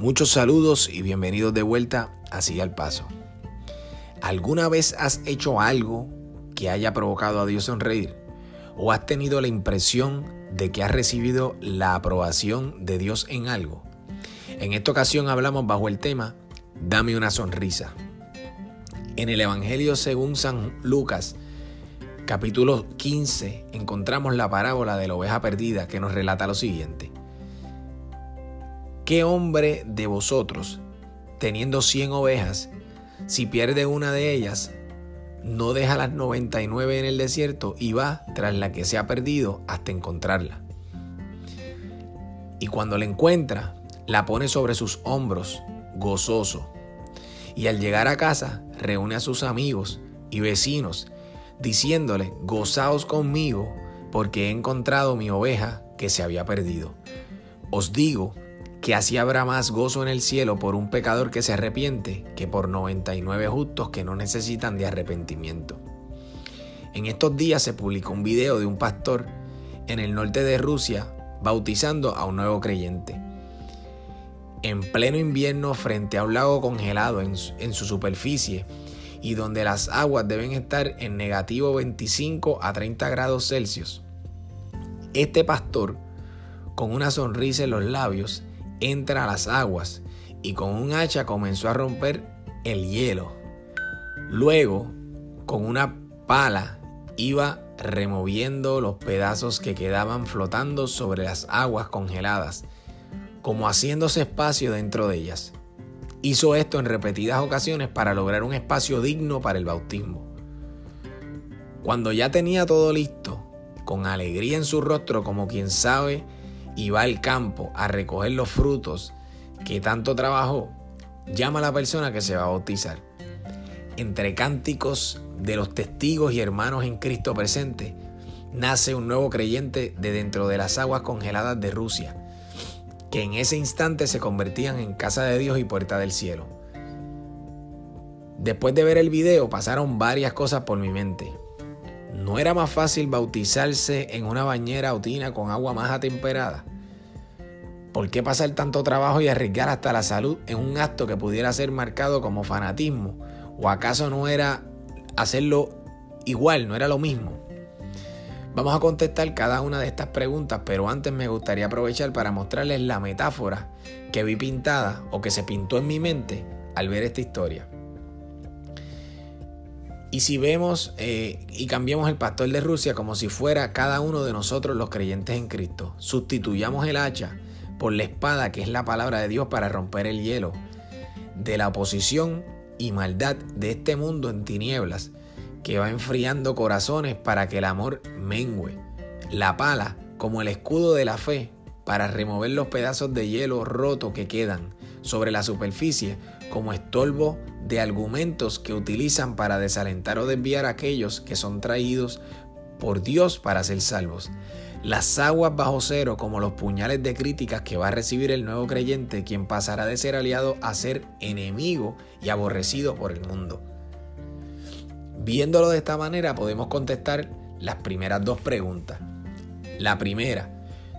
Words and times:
Muchos 0.00 0.30
saludos 0.30 0.88
y 0.90 1.02
bienvenidos 1.02 1.52
de 1.52 1.60
vuelta 1.60 2.10
a 2.30 2.40
Sigue 2.40 2.62
al 2.62 2.74
Paso. 2.74 3.06
¿Alguna 4.22 4.66
vez 4.70 4.94
has 4.98 5.20
hecho 5.26 5.60
algo 5.60 6.08
que 6.54 6.70
haya 6.70 6.94
provocado 6.94 7.38
a 7.38 7.44
Dios 7.44 7.64
sonreír? 7.64 8.16
¿O 8.78 8.92
has 8.92 9.04
tenido 9.04 9.42
la 9.42 9.48
impresión 9.48 10.24
de 10.56 10.72
que 10.72 10.82
has 10.82 10.90
recibido 10.90 11.54
la 11.60 11.94
aprobación 11.94 12.86
de 12.86 12.96
Dios 12.96 13.26
en 13.28 13.48
algo? 13.48 13.82
En 14.48 14.72
esta 14.72 14.90
ocasión 14.90 15.28
hablamos 15.28 15.66
bajo 15.66 15.86
el 15.86 15.98
tema 15.98 16.34
Dame 16.80 17.14
una 17.14 17.30
sonrisa. 17.30 17.92
En 19.16 19.28
el 19.28 19.42
Evangelio 19.42 19.96
según 19.96 20.34
San 20.34 20.78
Lucas, 20.82 21.36
capítulo 22.24 22.86
15, 22.96 23.66
encontramos 23.72 24.34
la 24.34 24.48
parábola 24.48 24.96
de 24.96 25.08
la 25.08 25.14
oveja 25.14 25.42
perdida 25.42 25.88
que 25.88 26.00
nos 26.00 26.14
relata 26.14 26.46
lo 26.46 26.54
siguiente. 26.54 27.12
¿Qué 29.10 29.24
hombre 29.24 29.82
de 29.88 30.06
vosotros, 30.06 30.78
teniendo 31.40 31.82
cien 31.82 32.12
ovejas, 32.12 32.70
si 33.26 33.44
pierde 33.44 33.84
una 33.84 34.12
de 34.12 34.32
ellas, 34.32 34.70
no 35.42 35.72
deja 35.72 35.96
las 35.96 36.12
99 36.12 37.00
en 37.00 37.04
el 37.04 37.18
desierto 37.18 37.74
y 37.76 37.92
va 37.92 38.22
tras 38.36 38.54
la 38.54 38.70
que 38.70 38.84
se 38.84 38.98
ha 38.98 39.08
perdido 39.08 39.62
hasta 39.66 39.90
encontrarla? 39.90 40.60
Y 42.60 42.68
cuando 42.68 42.98
la 42.98 43.04
encuentra, 43.04 43.74
la 44.06 44.26
pone 44.26 44.46
sobre 44.46 44.76
sus 44.76 45.00
hombros, 45.02 45.60
gozoso. 45.96 46.72
Y 47.56 47.66
al 47.66 47.80
llegar 47.80 48.06
a 48.06 48.16
casa, 48.16 48.62
reúne 48.78 49.16
a 49.16 49.20
sus 49.20 49.42
amigos 49.42 49.98
y 50.30 50.38
vecinos, 50.38 51.10
diciéndole, 51.58 52.32
gozaos 52.42 53.06
conmigo, 53.06 53.74
porque 54.12 54.46
he 54.46 54.50
encontrado 54.50 55.16
mi 55.16 55.30
oveja 55.30 55.82
que 55.98 56.10
se 56.10 56.22
había 56.22 56.44
perdido. 56.44 56.94
Os 57.72 57.92
digo 57.92 58.34
que 58.80 58.94
así 58.94 59.18
habrá 59.18 59.44
más 59.44 59.70
gozo 59.70 60.02
en 60.02 60.08
el 60.08 60.22
cielo 60.22 60.58
por 60.58 60.74
un 60.74 60.90
pecador 60.90 61.30
que 61.30 61.42
se 61.42 61.52
arrepiente 61.52 62.24
que 62.36 62.46
por 62.46 62.68
99 62.68 63.48
justos 63.48 63.90
que 63.90 64.04
no 64.04 64.16
necesitan 64.16 64.78
de 64.78 64.86
arrepentimiento. 64.86 65.78
En 66.94 67.06
estos 67.06 67.36
días 67.36 67.62
se 67.62 67.74
publicó 67.74 68.12
un 68.12 68.22
video 68.22 68.58
de 68.58 68.66
un 68.66 68.76
pastor 68.76 69.26
en 69.86 69.98
el 69.98 70.14
norte 70.14 70.42
de 70.42 70.58
Rusia 70.58 71.06
bautizando 71.42 72.14
a 72.16 72.24
un 72.24 72.36
nuevo 72.36 72.60
creyente. 72.60 73.20
En 74.62 74.80
pleno 74.80 75.16
invierno 75.16 75.74
frente 75.74 76.18
a 76.18 76.24
un 76.24 76.34
lago 76.34 76.60
congelado 76.60 77.20
en 77.20 77.36
su, 77.36 77.84
superficie 77.84 78.66
y 79.22 79.34
donde 79.34 79.64
las 79.64 79.88
aguas 79.88 80.26
deben 80.26 80.52
estar 80.52 80.96
en 80.98 81.16
negativo 81.16 81.74
25 81.74 82.58
a 82.62 82.72
30 82.72 83.08
grados 83.08 83.48
Celsius. 83.48 84.02
Este 85.14 85.44
pastor, 85.44 85.96
con 86.74 86.92
una 86.92 87.10
sonrisa 87.10 87.64
en 87.64 87.70
los 87.70 87.84
labios, 87.84 88.42
entra 88.80 89.24
a 89.24 89.26
las 89.26 89.46
aguas 89.48 90.02
y 90.42 90.54
con 90.54 90.70
un 90.70 90.92
hacha 90.92 91.26
comenzó 91.26 91.68
a 91.68 91.74
romper 91.74 92.24
el 92.64 92.88
hielo. 92.88 93.32
Luego, 94.28 94.90
con 95.46 95.64
una 95.64 95.96
pala, 96.26 96.78
iba 97.16 97.60
removiendo 97.78 98.80
los 98.80 98.96
pedazos 98.96 99.60
que 99.60 99.74
quedaban 99.74 100.26
flotando 100.26 100.86
sobre 100.86 101.24
las 101.24 101.46
aguas 101.48 101.88
congeladas, 101.88 102.64
como 103.42 103.68
haciéndose 103.68 104.22
espacio 104.22 104.72
dentro 104.72 105.08
de 105.08 105.16
ellas. 105.16 105.52
Hizo 106.22 106.54
esto 106.54 106.78
en 106.78 106.84
repetidas 106.84 107.40
ocasiones 107.40 107.88
para 107.88 108.14
lograr 108.14 108.42
un 108.42 108.52
espacio 108.52 109.00
digno 109.00 109.40
para 109.40 109.58
el 109.58 109.64
bautismo. 109.64 110.30
Cuando 111.82 112.12
ya 112.12 112.30
tenía 112.30 112.66
todo 112.66 112.92
listo, 112.92 113.42
con 113.86 114.06
alegría 114.06 114.58
en 114.58 114.64
su 114.64 114.82
rostro 114.82 115.24
como 115.24 115.48
quien 115.48 115.70
sabe 115.70 116.24
y 116.80 116.88
va 116.88 117.02
al 117.02 117.20
campo 117.20 117.70
a 117.74 117.88
recoger 117.88 118.32
los 118.32 118.48
frutos 118.48 119.12
que 119.66 119.82
tanto 119.82 120.16
trabajó, 120.16 120.70
llama 121.26 121.58
a 121.58 121.62
la 121.62 121.72
persona 121.74 122.10
que 122.10 122.22
se 122.22 122.36
va 122.36 122.44
a 122.44 122.46
bautizar. 122.46 123.00
Entre 123.98 124.34
cánticos 124.34 125.20
de 125.38 125.56
los 125.56 125.74
testigos 125.74 126.32
y 126.32 126.40
hermanos 126.40 126.84
en 126.84 126.96
Cristo 126.96 127.34
presente, 127.34 127.94
nace 128.54 128.94
un 128.94 129.08
nuevo 129.08 129.28
creyente 129.28 129.94
de 129.98 130.10
dentro 130.10 130.48
de 130.48 130.56
las 130.56 130.78
aguas 130.78 131.02
congeladas 131.02 131.60
de 131.60 131.70
Rusia, 131.70 132.16
que 133.10 133.24
en 133.24 133.34
ese 133.34 133.58
instante 133.58 134.06
se 134.06 134.18
convertían 134.18 134.78
en 134.78 134.94
casa 134.94 135.24
de 135.24 135.38
Dios 135.38 135.58
y 135.58 135.64
puerta 135.64 135.98
del 135.98 136.12
cielo. 136.12 136.46
Después 138.38 138.74
de 138.74 138.84
ver 138.84 138.96
el 138.96 139.10
video 139.10 139.50
pasaron 139.50 139.98
varias 139.98 140.32
cosas 140.32 140.62
por 140.62 140.78
mi 140.78 140.88
mente. 140.88 141.30
¿No 142.14 142.38
era 142.38 142.54
más 142.54 142.70
fácil 142.70 143.06
bautizarse 143.06 144.16
en 144.16 144.24
una 144.24 144.44
bañera 144.44 144.94
o 144.94 145.00
tina 145.02 145.34
con 145.34 145.50
agua 145.50 145.74
más 145.74 145.90
atemperada? 145.90 146.64
¿Por 147.92 148.08
qué 148.08 148.22
pasar 148.22 148.50
tanto 148.50 148.84
trabajo 148.84 149.20
y 149.20 149.28
arriesgar 149.28 149.68
hasta 149.68 149.92
la 149.92 150.04
salud 150.04 150.38
en 150.46 150.58
un 150.58 150.78
acto 150.78 151.06
que 151.06 151.16
pudiera 151.16 151.52
ser 151.52 151.72
marcado 151.72 152.20
como 152.20 152.44
fanatismo? 152.44 153.18
¿O 153.58 153.68
acaso 153.68 154.10
no 154.10 154.28
era 154.28 154.62
hacerlo 155.16 155.70
igual, 156.24 156.68
no 156.68 156.76
era 156.76 156.86
lo 156.86 156.98
mismo? 156.98 157.40
Vamos 158.54 158.74
a 158.74 158.80
contestar 158.80 159.34
cada 159.34 159.60
una 159.60 159.80
de 159.80 159.86
estas 159.86 160.08
preguntas, 160.08 160.62
pero 160.64 160.88
antes 160.88 161.12
me 161.12 161.26
gustaría 161.26 161.66
aprovechar 161.66 162.12
para 162.12 162.30
mostrarles 162.30 162.80
la 162.80 163.00
metáfora 163.00 163.70
que 164.12 164.22
vi 164.22 164.36
pintada 164.36 165.02
o 165.10 165.20
que 165.20 165.30
se 165.30 165.42
pintó 165.42 165.78
en 165.78 165.86
mi 165.86 165.98
mente 165.98 166.44
al 166.76 166.88
ver 166.88 167.02
esta 167.02 167.20
historia. 167.20 167.68
Y 170.12 170.20
si 170.20 170.38
vemos 170.38 170.94
eh, 170.98 171.46
y 171.48 171.66
cambiamos 171.66 172.08
el 172.08 172.16
pastor 172.16 172.50
de 172.50 172.60
Rusia 172.60 172.94
como 172.94 173.14
si 173.14 173.28
fuera 173.28 173.72
cada 173.72 174.00
uno 174.00 174.24
de 174.24 174.32
nosotros 174.32 174.76
los 174.76 174.90
creyentes 174.90 175.36
en 175.36 175.46
Cristo, 175.46 175.94
sustituyamos 175.98 176.86
el 176.86 176.96
hacha 176.96 177.36
por 177.80 177.94
la 177.94 178.02
espada 178.04 178.52
que 178.52 178.60
es 178.60 178.68
la 178.68 178.84
palabra 178.84 179.20
de 179.20 179.28
Dios 179.28 179.48
para 179.48 179.70
romper 179.70 180.06
el 180.06 180.22
hielo 180.22 180.52
de 181.34 181.56
la 181.56 181.68
oposición 181.68 182.44
y 182.78 182.92
maldad 182.92 183.36
de 183.56 183.70
este 183.70 183.96
mundo 183.96 184.28
en 184.28 184.44
tinieblas 184.44 185.12
que 185.62 185.78
va 185.78 185.88
enfriando 185.88 186.54
corazones 186.54 187.14
para 187.14 187.48
que 187.48 187.58
el 187.58 187.64
amor 187.64 188.02
mengüe. 188.18 188.78
La 189.30 189.56
pala 189.56 189.96
como 190.18 190.42
el 190.42 190.48
escudo 190.48 190.92
de 190.92 191.06
la 191.06 191.16
fe 191.16 191.50
para 191.86 192.06
remover 192.06 192.50
los 192.50 192.68
pedazos 192.68 193.14
de 193.14 193.28
hielo 193.28 193.64
roto 193.64 194.12
que 194.12 194.28
quedan 194.28 194.74
sobre 195.00 195.30
la 195.30 195.42
superficie 195.42 196.18
como 196.50 196.74
estorbo 196.74 197.38
de 197.66 197.80
argumentos 197.80 198.58
que 198.58 198.74
utilizan 198.74 199.36
para 199.36 199.58
desalentar 199.58 200.18
o 200.18 200.26
desviar 200.26 200.66
a 200.66 200.70
aquellos 200.70 201.22
que 201.22 201.34
son 201.34 201.62
traídos 201.62 202.20
por 202.78 203.02
Dios 203.02 203.38
para 203.38 203.64
ser 203.64 203.80
salvos. 203.80 204.30
Las 204.82 205.18
aguas 205.18 205.54
bajo 205.54 205.82
cero 205.82 206.16
como 206.16 206.40
los 206.40 206.52
puñales 206.52 207.02
de 207.02 207.14
críticas 207.14 207.60
que 207.60 207.76
va 207.76 207.88
a 207.88 207.90
recibir 207.90 208.30
el 208.30 208.46
nuevo 208.46 208.66
creyente, 208.66 209.24
quien 209.24 209.46
pasará 209.46 209.84
de 209.84 209.98
ser 209.98 210.16
aliado 210.16 210.56
a 210.62 210.72
ser 210.72 211.04
enemigo 211.20 211.96
y 212.22 212.30
aborrecido 212.30 212.94
por 212.94 213.12
el 213.12 213.20
mundo. 213.26 213.62
Viéndolo 215.18 215.68
de 215.68 215.76
esta 215.76 215.98
manera 215.98 216.34
podemos 216.34 216.68
contestar 216.68 217.28
las 217.58 217.76
primeras 217.76 218.24
dos 218.24 218.40
preguntas. 218.40 218.98
La 219.78 219.98
primera, 219.98 220.48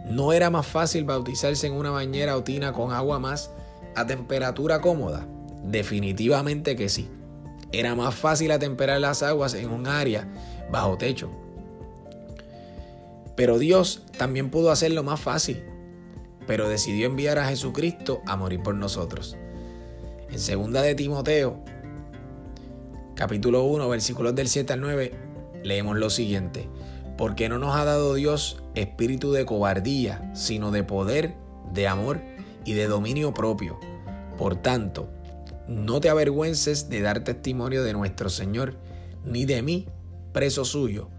¿no 0.05 0.31
era 0.31 0.51
más 0.51 0.67
fácil 0.67 1.03
bautizarse 1.03 1.65
en 1.65 1.73
una 1.73 1.89
bañera 1.89 2.37
o 2.37 2.43
tina 2.43 2.73
con 2.73 2.91
agua 2.91 3.17
más 3.17 3.49
a 3.95 4.05
temperatura 4.05 4.79
cómoda? 4.79 5.25
Definitivamente 5.63 6.75
que 6.75 6.87
sí. 6.87 7.09
Era 7.71 7.95
más 7.95 8.13
fácil 8.13 8.51
atemperar 8.51 8.99
las 8.99 9.23
aguas 9.23 9.55
en 9.55 9.71
un 9.71 9.87
área 9.87 10.27
bajo 10.71 10.97
techo. 10.99 11.31
Pero 13.41 13.57
Dios 13.57 14.03
también 14.19 14.51
pudo 14.51 14.69
hacerlo 14.69 15.01
más 15.01 15.19
fácil, 15.19 15.63
pero 16.45 16.69
decidió 16.69 17.07
enviar 17.07 17.39
a 17.39 17.47
Jesucristo 17.47 18.21
a 18.27 18.35
morir 18.35 18.61
por 18.61 18.75
nosotros. 18.75 19.35
En 20.29 20.37
segunda 20.37 20.83
de 20.83 20.93
Timoteo, 20.93 21.59
capítulo 23.15 23.63
1, 23.63 23.89
versículos 23.89 24.35
del 24.35 24.47
7 24.47 24.73
al 24.73 24.81
9, 24.81 25.15
leemos 25.63 25.97
lo 25.97 26.11
siguiente: 26.11 26.69
Porque 27.17 27.49
no 27.49 27.57
nos 27.57 27.75
ha 27.75 27.83
dado 27.83 28.13
Dios 28.13 28.61
espíritu 28.75 29.31
de 29.31 29.43
cobardía, 29.43 30.31
sino 30.35 30.69
de 30.69 30.83
poder, 30.83 31.33
de 31.73 31.87
amor 31.87 32.21
y 32.63 32.73
de 32.73 32.85
dominio 32.85 33.33
propio. 33.33 33.79
Por 34.37 34.55
tanto, 34.55 35.09
no 35.67 35.99
te 35.99 36.09
avergüences 36.09 36.89
de 36.89 37.01
dar 37.01 37.23
testimonio 37.23 37.81
de 37.81 37.93
nuestro 37.93 38.29
Señor, 38.29 38.77
ni 39.25 39.45
de 39.45 39.63
mí, 39.63 39.87
preso 40.31 40.63
suyo, 40.63 41.09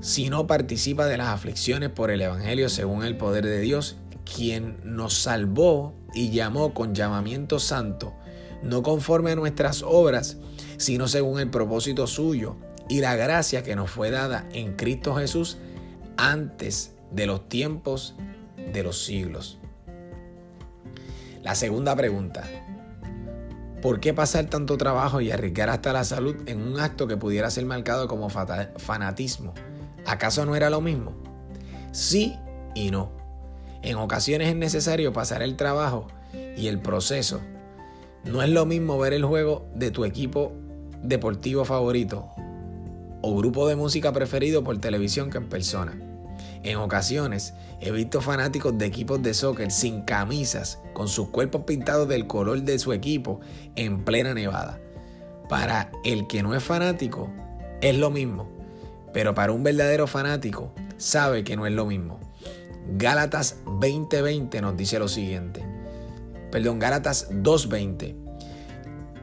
sino 0.00 0.46
participa 0.46 1.06
de 1.06 1.16
las 1.16 1.28
aflicciones 1.28 1.90
por 1.90 2.10
el 2.10 2.22
Evangelio 2.22 2.68
según 2.68 3.04
el 3.04 3.16
poder 3.16 3.44
de 3.44 3.60
Dios, 3.60 3.96
quien 4.24 4.76
nos 4.84 5.14
salvó 5.14 5.94
y 6.14 6.30
llamó 6.30 6.74
con 6.74 6.94
llamamiento 6.94 7.58
santo, 7.58 8.14
no 8.62 8.82
conforme 8.82 9.32
a 9.32 9.36
nuestras 9.36 9.82
obras, 9.82 10.38
sino 10.76 11.08
según 11.08 11.40
el 11.40 11.50
propósito 11.50 12.06
suyo 12.06 12.56
y 12.88 13.00
la 13.00 13.16
gracia 13.16 13.62
que 13.62 13.76
nos 13.76 13.90
fue 13.90 14.10
dada 14.10 14.48
en 14.52 14.74
Cristo 14.74 15.14
Jesús 15.14 15.58
antes 16.16 16.92
de 17.10 17.26
los 17.26 17.48
tiempos 17.48 18.14
de 18.72 18.82
los 18.82 19.04
siglos. 19.04 19.58
La 21.42 21.54
segunda 21.54 21.96
pregunta, 21.96 22.44
¿Por 23.82 23.98
qué 23.98 24.12
pasar 24.12 24.44
tanto 24.44 24.76
trabajo 24.76 25.22
y 25.22 25.30
arriesgar 25.30 25.70
hasta 25.70 25.94
la 25.94 26.04
salud 26.04 26.36
en 26.44 26.60
un 26.60 26.78
acto 26.78 27.06
que 27.06 27.16
pudiera 27.16 27.48
ser 27.50 27.64
marcado 27.64 28.08
como 28.08 28.28
fanatismo? 28.28 29.54
¿Acaso 30.10 30.44
no 30.44 30.56
era 30.56 30.70
lo 30.70 30.80
mismo? 30.80 31.14
Sí 31.92 32.36
y 32.74 32.90
no. 32.90 33.12
En 33.80 33.94
ocasiones 33.94 34.48
es 34.48 34.56
necesario 34.56 35.12
pasar 35.12 35.40
el 35.40 35.54
trabajo 35.56 36.08
y 36.56 36.66
el 36.66 36.80
proceso. 36.80 37.40
No 38.24 38.42
es 38.42 38.48
lo 38.50 38.66
mismo 38.66 38.98
ver 38.98 39.12
el 39.12 39.24
juego 39.24 39.68
de 39.72 39.92
tu 39.92 40.04
equipo 40.04 40.52
deportivo 41.04 41.64
favorito 41.64 42.28
o 43.22 43.36
grupo 43.36 43.68
de 43.68 43.76
música 43.76 44.12
preferido 44.12 44.64
por 44.64 44.78
televisión 44.78 45.30
que 45.30 45.38
en 45.38 45.48
persona. 45.48 45.96
En 46.64 46.78
ocasiones 46.78 47.54
he 47.80 47.92
visto 47.92 48.20
fanáticos 48.20 48.76
de 48.76 48.86
equipos 48.86 49.22
de 49.22 49.32
soccer 49.32 49.70
sin 49.70 50.02
camisas, 50.02 50.80
con 50.92 51.06
sus 51.06 51.28
cuerpos 51.28 51.62
pintados 51.66 52.08
del 52.08 52.26
color 52.26 52.62
de 52.62 52.80
su 52.80 52.92
equipo 52.92 53.38
en 53.76 54.04
plena 54.04 54.34
nevada. 54.34 54.80
Para 55.48 55.92
el 56.04 56.26
que 56.26 56.42
no 56.42 56.56
es 56.56 56.64
fanático, 56.64 57.30
es 57.80 57.96
lo 57.96 58.10
mismo, 58.10 58.59
pero 59.12 59.34
para 59.34 59.52
un 59.52 59.62
verdadero 59.62 60.06
fanático, 60.06 60.72
sabe 60.96 61.44
que 61.44 61.56
no 61.56 61.66
es 61.66 61.72
lo 61.72 61.86
mismo. 61.86 62.20
Gálatas 62.96 63.58
20:20 63.66 64.60
nos 64.60 64.76
dice 64.76 64.98
lo 64.98 65.08
siguiente. 65.08 65.64
Perdón, 66.50 66.78
Gálatas 66.78 67.28
2:20. 67.30 68.16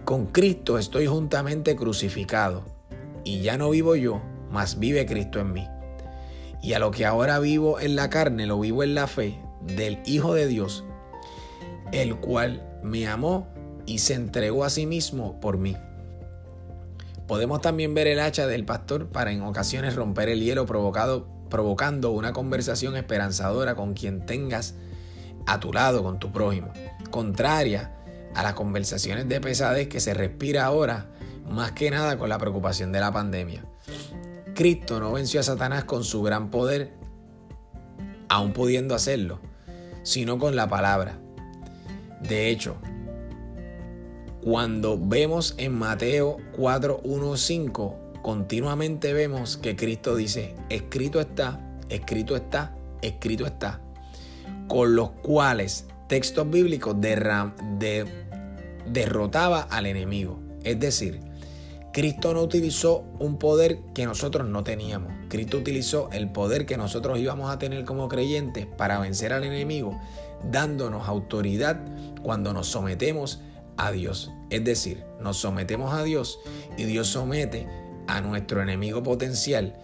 Con 0.05 0.27
Cristo 0.27 0.77
estoy 0.77 1.05
juntamente 1.07 1.75
crucificado, 1.75 2.63
y 3.23 3.41
ya 3.41 3.57
no 3.57 3.69
vivo 3.69 3.95
yo, 3.95 4.21
mas 4.49 4.79
vive 4.79 5.05
Cristo 5.05 5.39
en 5.39 5.51
mí. 5.51 5.67
Y 6.61 6.73
a 6.73 6.79
lo 6.79 6.91
que 6.91 7.05
ahora 7.05 7.39
vivo 7.39 7.79
en 7.79 7.95
la 7.95 8.09
carne, 8.09 8.47
lo 8.47 8.59
vivo 8.59 8.83
en 8.83 8.95
la 8.95 9.07
fe 9.07 9.37
del 9.61 9.99
Hijo 10.05 10.33
de 10.33 10.47
Dios, 10.47 10.85
el 11.91 12.15
cual 12.15 12.79
me 12.83 13.07
amó 13.07 13.47
y 13.85 13.99
se 13.99 14.13
entregó 14.13 14.63
a 14.63 14.69
sí 14.69 14.85
mismo 14.85 15.39
por 15.39 15.57
mí. 15.57 15.75
Podemos 17.27 17.61
también 17.61 17.93
ver 17.93 18.07
el 18.07 18.19
hacha 18.19 18.47
del 18.47 18.63
pastor 18.63 19.09
para 19.09 19.31
en 19.31 19.41
ocasiones 19.41 19.95
romper 19.95 20.29
el 20.29 20.41
hielo 20.41 20.65
provocado, 20.65 21.27
provocando 21.49 22.11
una 22.11 22.31
conversación 22.31 22.95
esperanzadora 22.95 23.75
con 23.75 23.93
quien 23.93 24.25
tengas 24.25 24.75
a 25.45 25.59
tu 25.59 25.73
lado, 25.73 26.03
con 26.03 26.19
tu 26.19 26.31
prójimo, 26.31 26.71
contraria 27.11 27.93
a 28.33 28.43
las 28.43 28.53
conversaciones 28.53 29.27
de 29.27 29.41
pesadez 29.41 29.89
que 29.89 29.99
se 29.99 30.13
respira 30.13 30.65
ahora, 30.65 31.07
más 31.49 31.73
que 31.73 31.91
nada 31.91 32.17
con 32.17 32.29
la 32.29 32.37
preocupación 32.37 32.91
de 32.91 32.99
la 33.01 33.11
pandemia. 33.11 33.65
Cristo 34.55 34.99
no 34.99 35.11
venció 35.11 35.39
a 35.39 35.43
Satanás 35.43 35.83
con 35.83 36.03
su 36.03 36.23
gran 36.23 36.49
poder, 36.49 36.93
aún 38.29 38.53
pudiendo 38.53 38.95
hacerlo, 38.95 39.39
sino 40.03 40.39
con 40.39 40.55
la 40.55 40.69
palabra. 40.69 41.19
De 42.21 42.49
hecho, 42.49 42.77
cuando 44.47 44.97
vemos 44.97 45.55
en 45.57 45.73
Mateo 45.73 46.37
4, 46.55 47.01
1, 47.03 47.35
5, 47.35 47.99
continuamente 48.21 49.11
vemos 49.11 49.57
que 49.57 49.75
Cristo 49.75 50.15
dice, 50.15 50.55
escrito 50.69 51.19
está, 51.19 51.59
escrito 51.89 52.33
está, 52.37 52.73
escrito 53.01 53.45
está, 53.45 53.81
con 54.69 54.95
los 54.95 55.09
cuales 55.09 55.85
textos 56.07 56.49
bíblicos 56.49 56.95
derrotaba 58.85 59.63
al 59.63 59.85
enemigo. 59.85 60.39
Es 60.63 60.79
decir, 60.79 61.19
Cristo 61.91 62.33
no 62.33 62.41
utilizó 62.41 63.03
un 63.19 63.37
poder 63.39 63.79
que 63.93 64.05
nosotros 64.05 64.47
no 64.47 64.63
teníamos. 64.63 65.11
Cristo 65.27 65.57
utilizó 65.57 66.09
el 66.13 66.31
poder 66.31 66.65
que 66.65 66.77
nosotros 66.77 67.19
íbamos 67.19 67.51
a 67.51 67.59
tener 67.59 67.83
como 67.83 68.07
creyentes 68.07 68.65
para 68.65 68.97
vencer 69.01 69.33
al 69.33 69.43
enemigo, 69.43 69.99
dándonos 70.49 71.05
autoridad 71.05 71.81
cuando 72.23 72.53
nos 72.53 72.67
sometemos 72.67 73.41
a 73.77 73.91
Dios. 73.91 74.31
Es 74.49 74.63
decir, 74.63 75.03
nos 75.21 75.37
sometemos 75.37 75.93
a 75.93 76.03
Dios 76.03 76.39
y 76.77 76.83
Dios 76.83 77.07
somete 77.07 77.67
a 78.07 78.21
nuestro 78.21 78.61
enemigo 78.61 79.03
potencial 79.03 79.75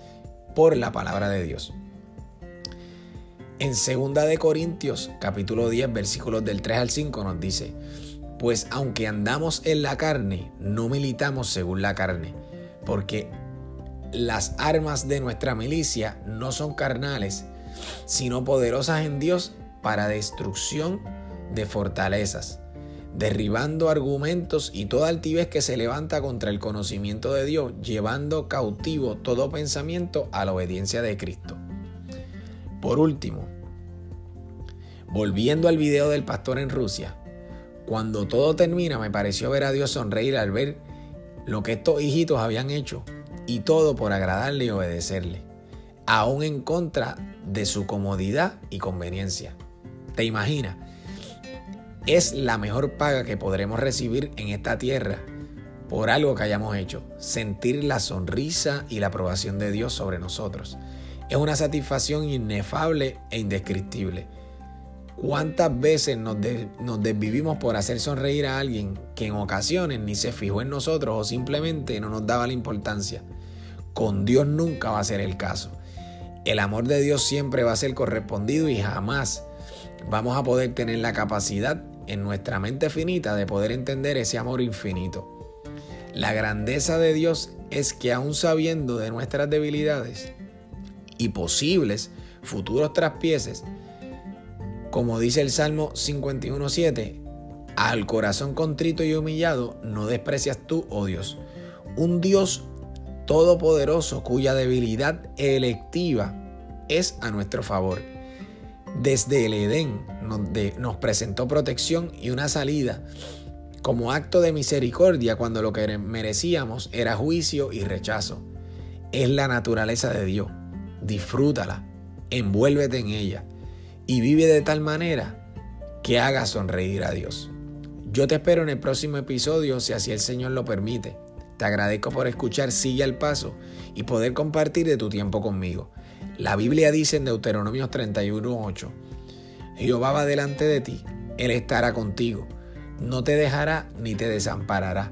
por 0.56 0.78
la 0.78 0.92
palabra 0.92 1.30
de 1.30 1.44
Dios. 1.44 1.74
En 3.60 3.72
2 3.72 4.14
de 4.28 4.38
Corintios, 4.38 5.12
capítulo 5.20 5.70
10, 5.70 5.94
versículos 5.94 6.44
del 6.44 6.62
3 6.62 6.78
al 6.80 6.90
5 6.90 7.24
nos 7.24 7.40
dice: 7.40 7.74
pues 8.44 8.68
aunque 8.72 9.08
andamos 9.08 9.62
en 9.64 9.84
la 9.84 9.98
carne, 9.98 10.52
no 10.60 10.90
militamos 10.90 11.50
según 11.50 11.82
la 11.82 11.96
carne, 11.96 12.34
porque 12.86 13.30
las 14.12 14.56
armas 14.58 15.08
de 15.08 15.22
nuestra 15.22 15.56
milicia 15.56 16.22
no 16.26 16.52
son 16.52 16.74
carnales, 16.74 17.46
sino 18.06 18.44
poderosas 18.44 19.06
en 19.06 19.20
Dios 19.20 19.54
para 19.82 20.10
destrucción 20.10 21.02
de 21.54 21.66
fortalezas, 21.66 22.60
derribando 23.16 23.90
argumentos 23.90 24.72
y 24.74 24.86
toda 24.86 25.08
altivez 25.08 25.48
que 25.48 25.62
se 25.62 25.78
levanta 25.78 26.22
contra 26.22 26.50
el 26.50 26.60
conocimiento 26.60 27.34
de 27.34 27.46
Dios, 27.46 27.74
llevando 27.82 28.48
cautivo 28.48 29.18
todo 29.18 29.52
pensamiento 29.52 30.28
a 30.32 30.46
la 30.46 30.54
obediencia 30.54 31.02
de 31.02 31.18
Cristo. 31.18 31.56
Por 32.82 33.00
último, 33.00 33.48
volviendo 35.08 35.68
al 35.68 35.78
video 35.78 36.10
del 36.10 36.24
pastor 36.24 36.60
en 36.60 36.70
Rusia, 36.70 37.16
cuando 37.86 38.28
todo 38.28 38.56
termina, 38.56 38.98
me 38.98 39.12
pareció 39.12 39.50
ver 39.50 39.64
a 39.64 39.72
Dios 39.72 39.92
sonreír 39.92 40.38
al 40.38 40.52
ver 40.52 40.78
lo 41.46 41.62
que 41.62 41.74
estos 41.74 42.02
hijitos 42.02 42.40
habían 42.40 42.72
hecho 42.72 43.04
y 43.46 43.60
todo 43.60 43.96
por 43.96 44.12
agradarle 44.14 44.66
y 44.66 44.70
obedecerle, 44.70 45.42
aún 46.08 46.44
en 46.44 46.62
contra 46.62 47.16
de 47.46 47.66
su 47.66 47.86
comodidad 47.86 48.60
y 48.70 48.80
conveniencia. 48.80 49.56
¿Te 50.16 50.24
imaginas? 50.24 50.78
Es 52.06 52.34
la 52.34 52.58
mejor 52.58 52.94
paga 52.94 53.24
que 53.24 53.38
podremos 53.38 53.80
recibir 53.80 54.32
en 54.36 54.50
esta 54.50 54.78
tierra 54.78 55.20
por 55.90 56.10
algo 56.10 56.36
que 56.36 56.44
hayamos 56.44 56.76
hecho, 56.76 57.04
sentir 57.18 57.84
la 57.84 58.00
sonrisa 58.00 58.86
y 58.90 59.00
la 59.00 59.08
aprobación 59.08 59.60
de 59.60 59.72
Dios 59.72 59.94
sobre 59.94 60.20
nosotros. 60.20 60.78
Es 61.30 61.38
una 61.38 61.56
satisfacción 61.56 62.26
inefable 62.26 63.20
e 63.32 63.40
indescriptible 63.40 64.28
¿Cuántas 65.16 65.80
veces 65.80 66.18
nos, 66.18 66.38
desvivimos 66.42 67.58
por 67.58 67.78
hacer 67.78 68.00
sonreír 68.00 68.46
a 68.46 68.60
alguien 68.60 69.00
que 69.16 69.28
en 69.28 69.34
ocasiones 69.34 70.00
ni 70.00 70.16
se 70.16 70.34
fijó 70.34 70.62
en 70.62 70.70
nosotros 70.70 71.16
o 71.18 71.24
simplemente 71.24 72.00
no 72.02 72.10
nos 72.10 72.26
daba 72.26 72.48
la 72.48 72.52
importancia? 72.54 73.24
Con 73.94 74.26
Dios 74.26 74.48
nunca 74.48 74.92
va 74.92 75.00
a 75.00 75.04
ser 75.04 75.22
el 75.22 75.38
caso. 75.38 75.72
El 76.46 76.60
amor 76.60 76.88
de 76.88 77.00
Dios 77.00 77.24
siempre 77.24 77.64
va 77.64 77.72
a 77.72 77.78
ser 77.78 77.94
correspondido 77.94 78.68
y 78.68 78.82
jamás 78.82 79.46
vamos 80.10 80.36
a 80.36 80.44
poder 80.44 80.74
tener 80.74 81.00
la 81.00 81.14
capacidad 81.14 81.82
en 82.08 82.24
nuestra 82.24 82.60
mente 82.60 82.90
finita 82.90 83.36
de 83.36 83.46
poder 83.46 83.72
entender 83.72 84.18
ese 84.18 84.38
amor 84.38 84.62
infinito. 84.62 85.62
La 86.14 86.34
grandeza 86.34 86.98
de 86.98 87.14
Dios 87.14 87.52
es 87.72 87.94
que 87.94 88.14
aún 88.14 88.36
sabiendo 88.36 88.98
de 88.98 89.10
nuestras 89.10 89.50
debilidades 89.50 90.32
y 91.18 91.30
posibles 91.30 92.12
futuros 92.44 92.94
traspieses, 92.94 93.64
como 94.92 95.20
dice 95.20 95.42
el 95.42 95.50
Salmo 95.50 95.92
51.7, 95.94 97.20
al 97.76 98.06
corazón 98.06 98.54
contrito 98.54 99.04
y 99.04 99.16
humillado 99.16 99.80
no 99.84 100.06
desprecias 100.06 100.60
tú, 100.68 100.86
oh 100.90 101.06
Dios. 101.06 101.40
Un 101.98 102.22
Dios 102.22 102.64
todopoderoso 103.26 104.24
cuya 104.24 104.54
debilidad 104.54 105.22
electiva 105.38 106.36
es 106.90 107.18
a 107.22 107.32
nuestro 107.32 107.64
favor. 107.64 108.00
Desde 109.02 109.46
el 109.46 109.54
Edén 109.54 110.06
nos, 110.78 110.98
presentó 110.98 111.48
protección 111.48 112.12
y 112.20 112.30
una 112.30 112.48
salida 112.48 113.04
como 113.82 114.12
acto 114.12 114.40
de 114.40 114.54
misericordia 114.54 115.36
cuando 115.36 115.62
lo 115.62 115.74
que 115.74 115.98
merecíamos 115.98 116.90
era 116.94 117.16
juicio 117.16 117.74
y 117.74 117.84
rechazo. 117.84 118.42
Es 119.12 119.30
la 119.30 119.48
naturaleza 119.48 120.12
de 120.12 120.26
Dios. 120.26 120.48
Disfrútala, 121.02 121.86
envuélvete 122.30 123.00
en 123.00 123.10
ella 123.10 123.46
y 124.08 124.22
vive 124.22 124.46
de 124.46 124.62
tal 124.62 124.80
manera 124.80 125.52
que 126.04 126.20
haga 126.20 126.46
sonreír 126.46 127.04
a 127.04 127.12
Dios. 127.12 127.50
Yo 128.12 128.28
te 128.28 128.36
espero 128.36 128.62
en 128.62 128.70
el 128.70 128.80
próximo 128.80 129.18
episodio 129.18 129.80
si 129.80 129.94
así 129.94 130.12
el 130.12 130.20
Señor 130.20 130.52
lo 130.52 130.66
permite. 130.66 131.18
Te 131.58 131.66
agradezco 131.66 132.12
por 132.12 132.28
escuchar 132.28 132.72
Sigue 132.72 133.04
al 133.04 133.18
Paso 133.18 133.56
y 133.96 134.04
poder 134.04 134.34
compartir 134.34 134.86
de 134.86 134.98
tu 134.98 135.10
tiempo 135.10 135.42
conmigo. 135.42 135.92
La 136.38 136.56
Biblia 136.56 136.92
dice 136.92 137.18
en 137.18 137.26
Deuteronomios 137.26 137.90
31:8, 137.90 138.90
Jehová 139.78 140.12
va 140.12 140.26
delante 140.26 140.66
de 140.66 140.82
ti, 140.82 141.04
Él 141.38 141.52
estará 141.52 141.94
contigo, 141.94 142.48
no 143.00 143.24
te 143.24 143.36
dejará 143.36 143.90
ni 144.00 144.16
te 144.16 144.28
desamparará. 144.28 145.12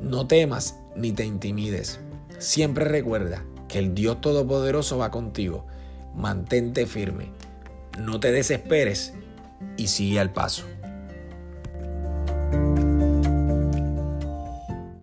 No 0.00 0.26
temas 0.26 0.76
ni 0.96 1.12
te 1.12 1.24
intimides. 1.24 2.00
Siempre 2.38 2.84
recuerda 2.84 3.44
que 3.68 3.78
el 3.78 3.94
Dios 3.94 4.20
Todopoderoso 4.20 4.98
va 4.98 5.12
contigo. 5.12 5.64
Mantente 6.14 6.86
firme 6.86 7.30
no 7.98 8.20
te 8.20 8.32
desesperes 8.32 9.12
y 9.76 9.88
sigue 9.88 10.20
al 10.20 10.32
paso. 10.32 10.64